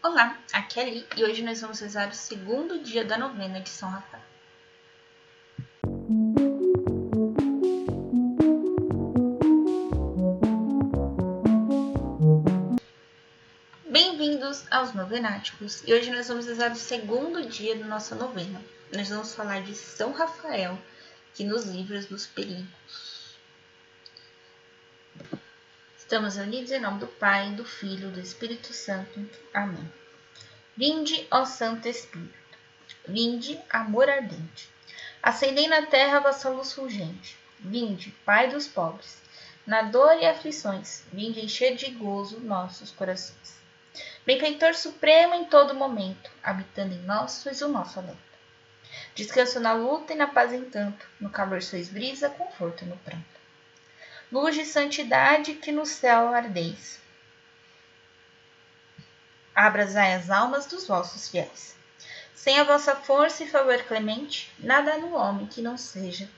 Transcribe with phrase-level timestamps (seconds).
[0.00, 3.68] Olá, aqui é Ali e hoje nós vamos rezar o segundo dia da novena de
[3.68, 4.22] São Rafael.
[13.90, 18.62] Bem-vindos aos Novenáticos e hoje nós vamos rezar o segundo dia da nossa novena.
[18.94, 20.78] Nós vamos falar de São Rafael,
[21.34, 23.17] que nos livra dos perigos.
[26.08, 29.28] Estamos unidos em nome do Pai, do Filho e do Espírito Santo.
[29.52, 29.92] Amém.
[30.74, 32.32] Vinde, ó Santo Espírito,
[33.06, 34.70] vinde, amor ardente.
[35.22, 37.36] Acendei na terra vossa luz fulgente.
[37.60, 39.20] Vinde, Pai dos pobres,
[39.66, 43.60] na dor e aflições, vinde encher de gozo nossos corações.
[44.24, 48.16] Benfeitor supremo em todo momento, habitando em nós, sois o nosso alento.
[49.14, 53.37] Descanso na luta e na paz em tanto, no calor sois brisa, conforto no pranto.
[54.30, 57.00] Luz de santidade que no céu ardeis,
[59.54, 61.74] abrasai as almas dos vossos fiéis.
[62.34, 66.28] Sem a vossa força e favor clemente, nada há no homem que não seja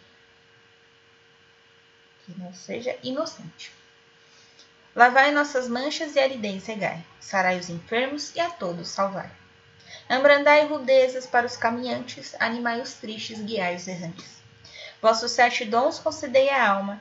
[2.25, 3.73] que não seja inocente.
[4.95, 9.31] Lavai nossas manchas e aridez regai, sarai os enfermos e a todos salvai.
[10.09, 14.41] Ambrandai rudezas para os caminhantes, animai os tristes, guiai os errantes.
[15.03, 17.01] Vossos sete dons concedei à alma,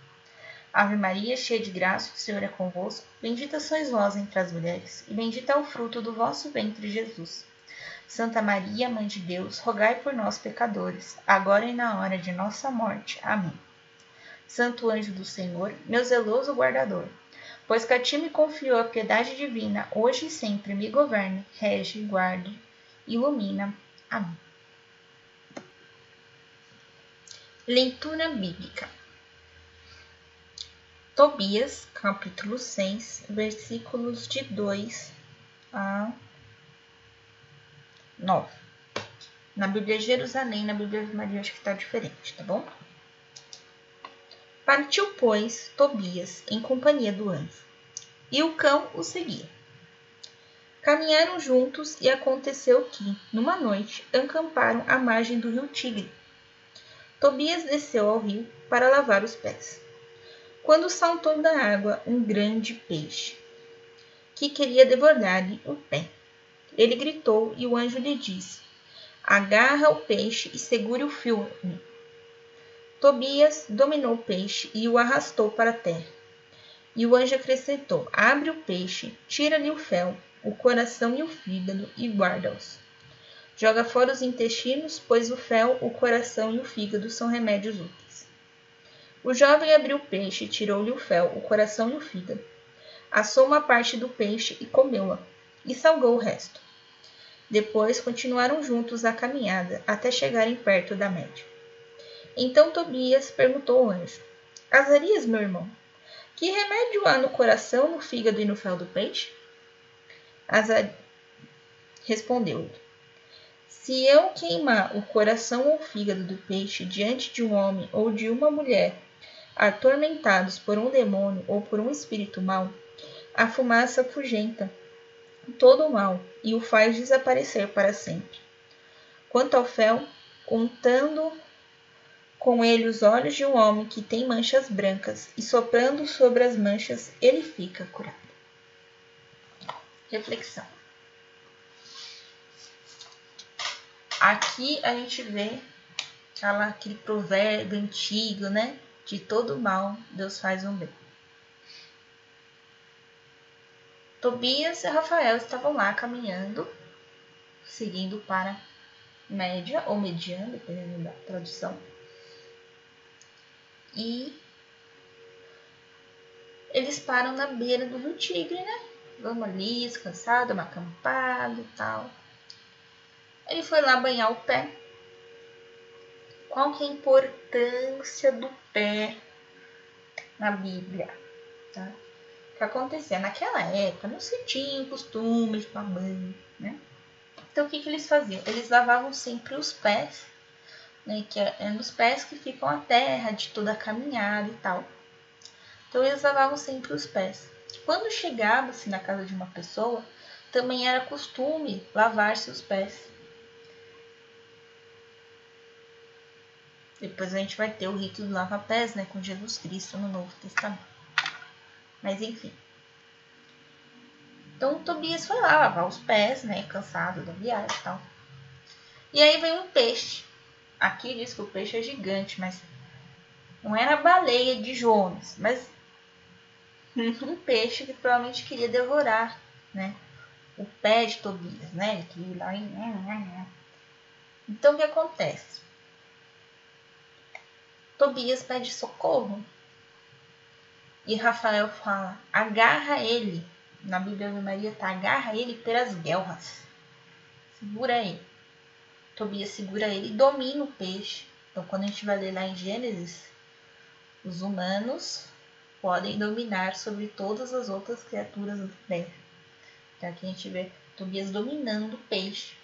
[0.73, 3.05] Ave Maria, cheia de graça, o Senhor é convosco.
[3.21, 7.45] Bendita sois vós entre as mulheres, e bendito é o fruto do vosso ventre, Jesus.
[8.07, 12.71] Santa Maria, Mãe de Deus, rogai por nós, pecadores, agora e na hora de nossa
[12.71, 13.19] morte.
[13.21, 13.51] Amém.
[14.47, 17.05] Santo anjo do Senhor, meu zeloso guardador,
[17.67, 22.01] pois que a ti me confiou a piedade divina, hoje e sempre me governe, rege,
[22.03, 22.57] guarde,
[23.05, 23.73] ilumina.
[24.09, 24.37] Amém.
[27.67, 29.00] Leitura Bíblica
[31.13, 35.11] Tobias, capítulo 6, versículos de 2
[35.73, 36.09] a
[38.17, 38.49] 9.
[39.53, 42.65] Na Bíblia Jerusalém, na Bíblia Maria, acho que está diferente, tá bom?
[44.65, 47.61] Partiu, pois, Tobias em companhia do anjo,
[48.31, 49.49] e o cão o seguia.
[50.81, 56.09] Caminharam juntos e aconteceu que, numa noite, acamparam à margem do rio Tigre.
[57.19, 59.80] Tobias desceu ao rio para lavar os pés.
[60.63, 63.35] Quando saltou da água um grande peixe,
[64.35, 66.07] que queria devorar-lhe o pé.
[66.77, 68.61] Ele gritou e o anjo lhe disse:
[69.23, 71.49] Agarra o peixe e segure o filme.
[72.99, 76.07] Tobias dominou o peixe e o arrastou para a terra.
[76.95, 81.89] E o anjo acrescentou: Abre o peixe, tira-lhe o fel, o coração e o fígado
[81.97, 82.79] e guarda-os.
[83.55, 88.27] Joga fora os intestinos, pois o fel, o coração e o fígado são remédios úteis.
[89.23, 92.43] O jovem abriu o peixe, tirou-lhe o fel, o coração e o fígado.
[93.11, 95.19] Assou uma parte do peixe e comeu-a
[95.65, 96.59] e salgou o resto.
[97.49, 101.45] Depois continuaram juntos a caminhada até chegarem perto da média.
[102.35, 104.21] Então Tobias perguntou ao anjo:
[104.71, 105.69] Azarias, meu irmão,
[106.35, 109.31] que remédio há no coração, no fígado e no fel do peixe?
[110.47, 110.89] Azar...
[112.05, 112.71] Respondeu-lhe:
[113.67, 118.29] Se eu queimar o coração ou fígado do peixe diante de um homem ou de
[118.29, 118.95] uma mulher,
[119.55, 122.71] atormentados por um demônio ou por um espírito mau,
[123.33, 124.71] a fumaça afugenta
[125.57, 128.39] todo o mal e o faz desaparecer para sempre.
[129.29, 130.05] Quanto ao fel,
[130.49, 131.31] untando
[132.37, 136.57] com ele os olhos de um homem que tem manchas brancas e soprando sobre as
[136.57, 138.15] manchas, ele fica curado.
[140.09, 140.65] Reflexão.
[144.19, 145.59] Aqui a gente vê
[146.35, 148.77] aquela, aquele provérbio antigo, né?
[149.11, 150.87] De todo mal, Deus faz um bem.
[154.21, 156.65] Tobias e Rafael estavam lá caminhando,
[157.65, 158.55] seguindo para
[159.29, 161.77] média ou mediana, dependendo da tradução.
[163.97, 164.33] E
[166.69, 168.79] eles param na beira do Rio Tigre, né?
[169.19, 172.09] Vamos ali, descansado, uma acampada e tal.
[173.49, 174.73] Ele foi lá banhar o pé.
[176.51, 179.17] Qual que é a importância do pé
[180.37, 181.09] na Bíblia?
[181.73, 181.91] Tá?
[182.57, 183.17] que acontecia?
[183.17, 186.79] Naquela época não se tinha o costume de tomar banho, né?
[187.51, 188.41] Então o que, que eles faziam?
[188.45, 190.29] Eles lavavam sempre os pés
[191.05, 194.53] né, que é, é nos pés que ficam a terra de toda a caminhada e
[194.57, 194.83] tal.
[195.89, 197.49] Então eles lavavam sempre os pés.
[197.85, 200.03] Quando chegava-se na casa de uma pessoa,
[200.51, 203.10] também era costume lavar-se os pés.
[207.01, 210.31] Depois a gente vai ter o rito do lava-pés, né, com Jesus Cristo no Novo
[210.39, 210.85] Testamento.
[212.01, 212.53] Mas enfim.
[214.55, 217.99] Então Tobias foi lá lavar os pés, né, cansado da viagem e tal.
[219.11, 220.23] E aí veio um peixe.
[220.79, 222.61] Aqui diz que o peixe é gigante, mas
[223.63, 225.67] não era baleia de Jonas, mas
[226.95, 229.39] um peixe que provavelmente queria devorar,
[229.73, 229.95] né,
[230.55, 232.05] o pé de Tobias, né?
[232.15, 232.51] Ele lá.
[234.47, 235.61] Então o que acontece?
[238.01, 239.45] Tobias pede socorro.
[241.05, 243.45] E Rafael fala: agarra ele.
[243.83, 246.63] Na Bíblia de Maria tá: agarra ele pelas guelras.
[247.59, 248.19] Segura ele.
[249.15, 251.27] Tobias segura ele e domina o peixe.
[251.51, 253.29] Então, quando a gente vai ler lá em Gênesis,
[254.25, 255.27] os humanos
[255.79, 259.13] podem dominar sobre todas as outras criaturas da terra.
[259.97, 262.55] Então, aqui a gente vê Tobias dominando o peixe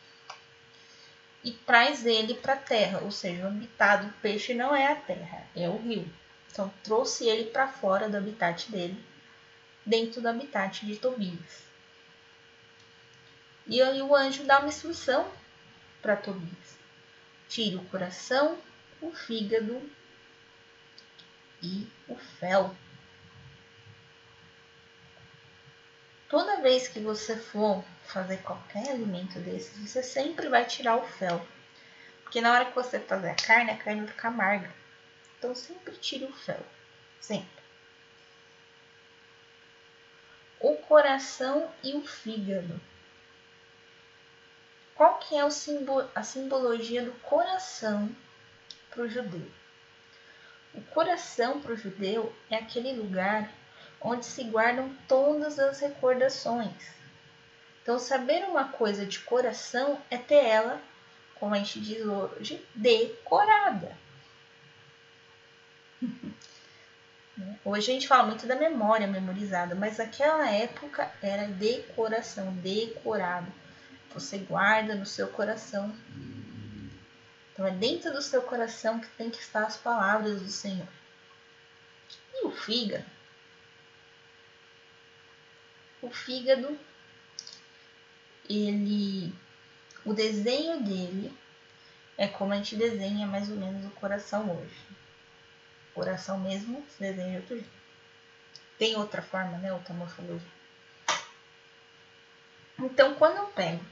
[1.44, 4.96] e traz ele para a terra, ou seja, o habitat do peixe não é a
[4.96, 6.12] terra, é o rio.
[6.52, 9.02] Então trouxe ele para fora do habitat dele,
[9.86, 11.64] dentro do habitat de Tobias.
[13.66, 15.30] E aí o anjo dá uma instrução
[16.02, 16.78] para Tobias:
[17.48, 18.58] tire o coração,
[19.02, 19.82] o fígado
[21.62, 22.76] e o fel.
[26.30, 31.46] Toda vez que você for fazer qualquer alimento desses, você sempre vai tirar o fel.
[32.24, 34.74] Porque na hora que você fazer a carne, a carne vai ficar amarga.
[35.38, 36.60] Então sempre tire o fel.
[37.22, 37.64] Sempre.
[40.60, 42.80] O coração e o fígado.
[44.96, 48.10] Qual que é o simbolo, a simbologia do coração
[48.90, 49.48] para o judeu?
[50.74, 53.52] O coração para o judeu é aquele lugar
[54.02, 56.98] onde se guardam todas as recordações.
[57.88, 60.82] Então, saber uma coisa de coração é ter ela,
[61.36, 63.98] como a gente diz hoje, decorada.
[67.64, 73.50] Hoje a gente fala muito da memória memorizada, mas naquela época era decoração, decorado.
[74.14, 75.96] Você guarda no seu coração.
[77.54, 80.88] Então é dentro do seu coração que tem que estar as palavras do Senhor.
[82.34, 83.06] E o fígado?
[86.02, 86.78] O fígado
[88.50, 89.34] ele
[90.06, 91.38] o desenho dele
[92.18, 94.88] é como a gente desenha mais ou menos o coração hoje.
[95.92, 97.78] O coração mesmo se desenha de outro jeito.
[98.80, 99.74] Tem outra forma, né?
[99.74, 100.58] Outra morfologia.
[102.80, 103.84] Então, quando eu pego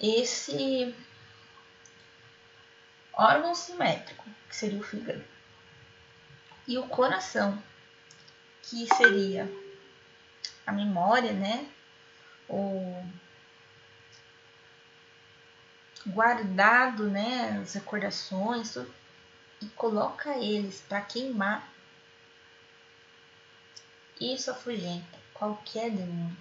[0.00, 0.94] esse
[3.12, 5.24] órgão simétrico, que seria o fígado,
[6.66, 7.62] e o coração,
[8.62, 9.48] que seria
[10.66, 11.70] a memória, né?
[12.48, 13.04] Ou
[16.06, 18.76] guardado, né, as recordações
[19.60, 21.66] e coloca eles para queimar.
[24.20, 26.36] Isso afugenta qualquer demônio.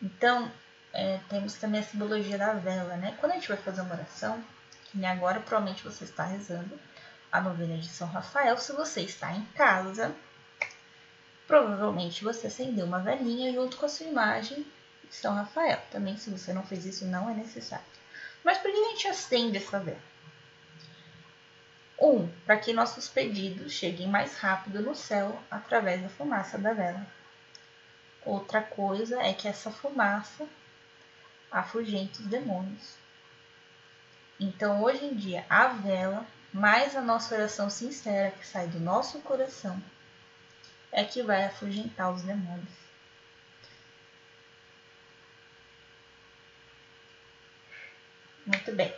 [0.00, 0.50] Então,
[0.92, 3.16] é, temos também a simbologia da vela, né?
[3.18, 4.42] Quando a gente vai fazer uma oração,
[4.84, 6.78] que agora provavelmente você está rezando
[7.30, 10.14] a novena de São Rafael, se você está em casa,
[11.52, 14.66] Provavelmente você acendeu uma velhinha junto com a sua imagem
[15.06, 15.82] de São Rafael.
[15.90, 17.84] Também, se você não fez isso, não é necessário.
[18.42, 20.00] Mas por que a gente acende essa vela?
[22.00, 27.06] Um, para que nossos pedidos cheguem mais rápido no céu através da fumaça da vela.
[28.24, 30.48] Outra coisa é que essa fumaça
[31.50, 32.94] afugenta os demônios.
[34.40, 39.18] Então, hoje em dia, a vela, mais a nossa oração sincera que sai do nosso
[39.18, 39.78] coração,
[40.92, 42.82] é que vai afugentar os demônios.
[48.46, 48.94] Muito bem.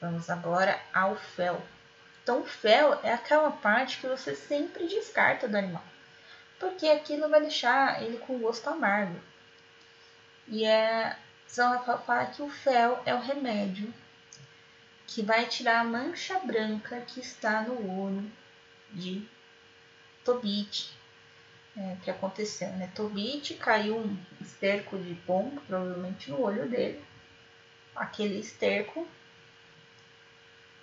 [0.00, 1.60] Vamos agora ao fel.
[2.22, 5.84] Então, o fel é aquela parte que você sempre descarta do animal,
[6.60, 9.18] porque aquilo vai deixar ele com gosto amargo.
[10.46, 13.92] E é São Rafael fala que o fel é o remédio
[15.06, 18.30] que vai tirar a mancha branca que está no olho
[18.90, 19.26] de
[20.28, 20.94] Tobit,
[21.74, 22.92] é, que aconteceu, né?
[22.94, 27.02] Tobit caiu um esterco de pombo, provavelmente no olho dele.
[27.96, 29.08] Aquele esterco,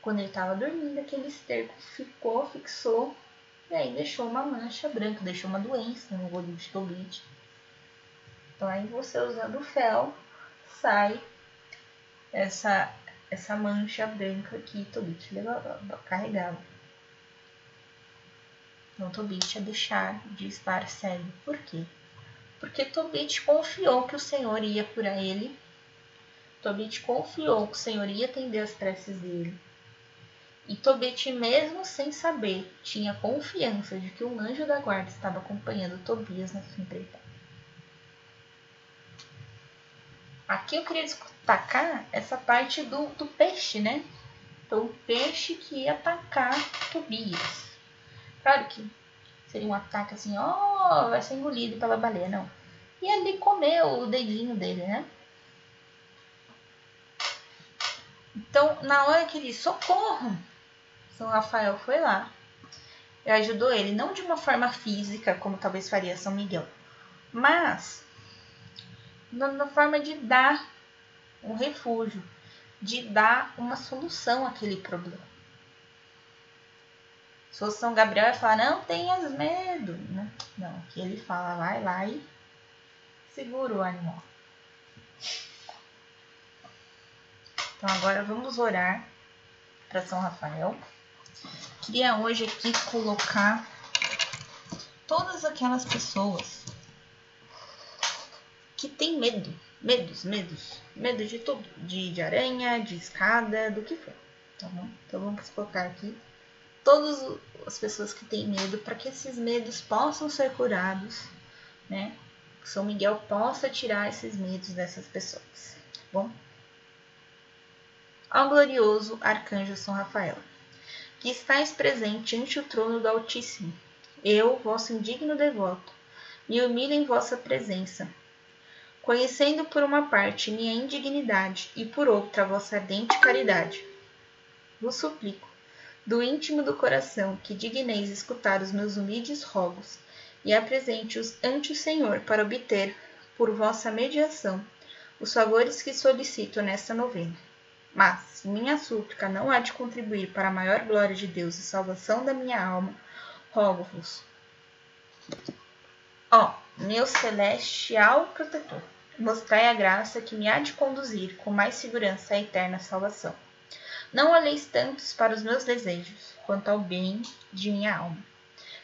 [0.02, 3.16] quando ele estava dormindo, aquele esterco ficou, fixou,
[3.70, 7.22] e aí deixou uma mancha branca, deixou uma doença no olho de Tobit.
[8.56, 10.12] Então aí você usando o fel,
[10.82, 11.22] sai
[12.34, 12.92] essa,
[13.30, 15.30] essa mancha branca que Tobit
[16.06, 16.58] carregava.
[18.96, 21.26] Então Tobit a deixar de estar cego.
[21.44, 21.84] Por quê?
[22.60, 25.58] Porque Tobit confiou que o Senhor ia curar ele.
[26.62, 29.60] Tobit confiou que o Senhor ia atender as preces dele.
[30.68, 36.04] E Tobit, mesmo sem saber, tinha confiança de que um anjo da guarda estava acompanhando
[36.04, 37.24] Tobias na sua empreitada.
[40.48, 44.04] Aqui eu queria destacar essa parte do, do peixe, né?
[44.66, 46.56] Então, o peixe que ia atacar
[46.92, 47.65] Tobias.
[48.46, 48.88] Claro que
[49.48, 52.48] seria um ataque assim, ó, oh, vai ser engolido pela baleia, não.
[53.02, 55.04] E ali comeu o dedinho dele, né?
[58.36, 60.38] Então, na hora que ele socorro,
[61.18, 62.30] são Rafael foi lá
[63.26, 66.68] e ajudou ele, não de uma forma física, como talvez faria São Miguel,
[67.34, 68.06] mas
[69.32, 70.64] na forma de dar
[71.42, 72.24] um refúgio,
[72.80, 75.35] de dar uma solução àquele problema.
[77.56, 79.94] Se fosse São Gabriel, ia falar, não tenhas medo.
[80.12, 80.30] Né?
[80.58, 82.22] Não, aqui ele fala, vai lá e
[83.34, 84.22] segura o animal.
[87.78, 89.08] Então agora vamos orar
[89.88, 90.76] para São Rafael.
[91.82, 93.66] Queria hoje aqui colocar
[95.08, 96.66] todas aquelas pessoas
[98.76, 103.96] que têm medo, medos, medos, medo de tudo, de, de aranha, de escada, do que
[103.96, 104.14] for,
[104.60, 104.90] tá bom?
[105.08, 106.18] Então vamos colocar aqui
[106.86, 107.38] todas
[107.68, 111.24] as pessoas que têm medo para que esses medos possam ser curados,
[111.90, 112.16] né?
[112.62, 116.32] Que São Miguel possa tirar esses medos dessas pessoas, tá bom?
[118.30, 120.38] Ao glorioso arcanjo São Rafael
[121.26, 123.74] que estáis presente ante o trono do Altíssimo.
[124.24, 125.92] Eu, vosso indigno devoto,
[126.48, 128.08] me humilho em vossa presença,
[129.02, 133.84] conhecendo por uma parte minha indignidade e por outra vossa ardente caridade.
[134.80, 135.50] Vos suplico,
[136.06, 139.98] do íntimo do coração, que digneis escutar os meus humildes rogos
[140.44, 142.96] e apresente-os ante o Senhor para obter,
[143.36, 144.64] por vossa mediação,
[145.20, 147.36] os favores que solicito nesta novena.
[147.94, 151.62] Mas, se minha súplica não há de contribuir para a maior glória de Deus e
[151.62, 152.94] salvação da minha alma,
[153.52, 154.22] rogo-vos.
[156.30, 158.82] Ó, meu celestial protetor,
[159.18, 163.34] mostrai a graça que me há de conduzir com mais segurança à eterna salvação.
[164.14, 167.22] Não olheis tantos para os meus desejos, quanto ao bem
[167.52, 168.18] de minha alma.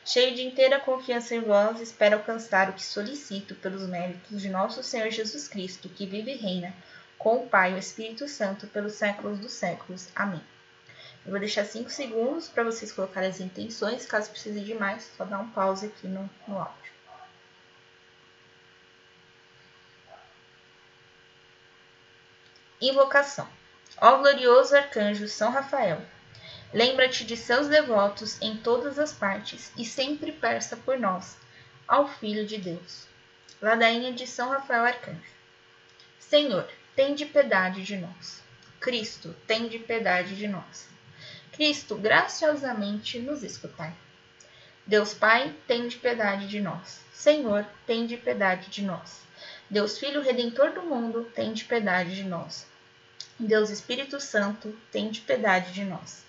[0.03, 4.81] Cheio de inteira confiança em vós, espero alcançar o que solicito pelos méritos de nosso
[4.83, 6.73] Senhor Jesus Cristo, que vive e reina
[7.17, 10.09] com o Pai e o Espírito Santo pelos séculos dos séculos.
[10.15, 10.41] Amém.
[11.23, 14.07] Eu vou deixar 5 segundos para vocês colocarem as intenções.
[14.07, 16.91] Caso precise de mais, só dá um pause aqui no, no áudio.
[22.81, 23.47] Invocação.
[24.03, 26.01] Ó glorioso arcanjo São Rafael,
[26.73, 31.37] lembra-te de seus devotos em todas as partes e sempre peça por nós,
[31.87, 33.05] ao Filho de Deus.
[33.61, 35.21] Ladainha de São Rafael Arcanjo.
[36.17, 38.41] Senhor, tende piedade de nós.
[38.79, 40.89] Cristo, tende piedade de nós.
[41.51, 43.93] Cristo, graciosamente nos escutai.
[44.83, 47.01] Deus Pai, tende piedade de nós.
[47.13, 49.21] Senhor, tende piedade de nós.
[49.69, 52.70] Deus Filho Redentor do mundo, tende piedade de nós.
[53.41, 56.23] Deus Espírito Santo, tende piedade de nós.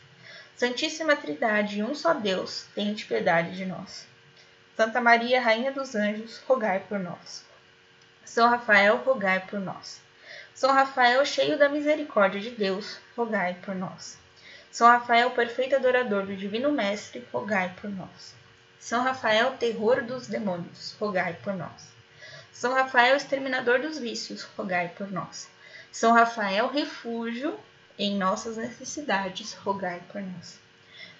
[0.57, 4.07] Santíssima Trindade, um só Deus, tende piedade de nós.
[4.75, 7.45] Santa Maria, Rainha dos Anjos, rogai por nós.
[8.25, 10.01] São Rafael, rogai por nós.
[10.55, 14.17] São Rafael, cheio da misericórdia de Deus, rogai por nós.
[14.71, 18.35] São Rafael, perfeito adorador do Divino Mestre, rogai por nós.
[18.81, 21.93] São Rafael, terror dos demônios, rogai por nós.
[22.53, 25.52] São Rafael, exterminador dos vícios, rogai por nós.
[25.93, 27.61] São Rafael, refúgio
[27.99, 30.59] em nossas necessidades, rogai por nós.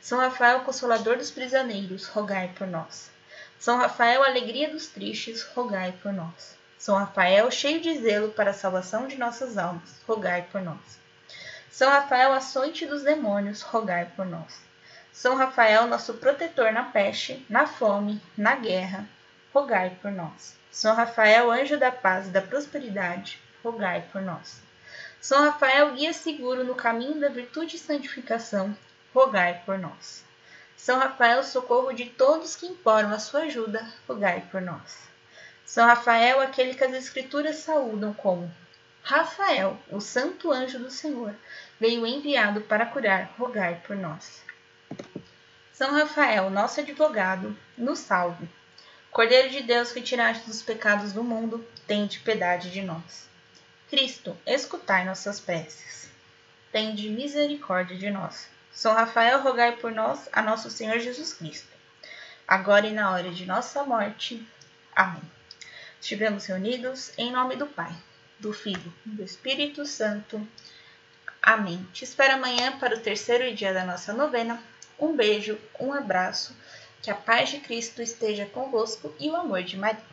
[0.01, 3.11] São Rafael, consolador dos prisioneiros, rogai por nós.
[3.59, 6.57] São Rafael, alegria dos tristes, rogai por nós.
[6.79, 10.99] São Rafael, cheio de zelo para a salvação de nossas almas, rogai por nós.
[11.71, 14.59] São Rafael, açoite dos demônios, rogai por nós.
[15.13, 19.07] São Rafael, nosso protetor na peste, na fome, na guerra,
[19.53, 20.57] rogai por nós.
[20.71, 24.61] São Rafael, anjo da paz e da prosperidade, rogai por nós.
[25.21, 28.77] São Rafael, guia seguro no caminho da virtude e santificação,
[29.15, 30.25] rogai por nós.
[30.77, 34.99] São Rafael, socorro de todos que imploram a sua ajuda, rogai por nós.
[35.65, 38.53] São Rafael, aquele que as Escrituras saúdam como
[39.05, 41.35] Rafael, o santo anjo do Senhor,
[41.79, 44.45] veio enviado para curar, rogai por nós.
[45.73, 48.49] São Rafael, nosso advogado, nos salve.
[49.11, 53.32] Cordeiro de Deus que tiraste dos pecados do mundo, tende piedade de nós.
[53.93, 56.09] Cristo, escutai nossas preces.
[56.73, 58.49] Tende misericórdia de nós.
[58.73, 61.69] São Rafael, rogai por nós, a nosso Senhor Jesus Cristo.
[62.49, 64.43] Agora e na hora de nossa morte.
[64.97, 65.21] Amém.
[66.01, 67.95] Estivemos reunidos em nome do Pai,
[68.39, 70.41] do Filho e do Espírito Santo.
[71.43, 71.87] Amém.
[71.93, 74.59] Te espero amanhã para o terceiro dia da nossa novena.
[74.99, 76.57] Um beijo, um abraço,
[77.03, 80.12] que a paz de Cristo esteja convosco e o amor de Maria.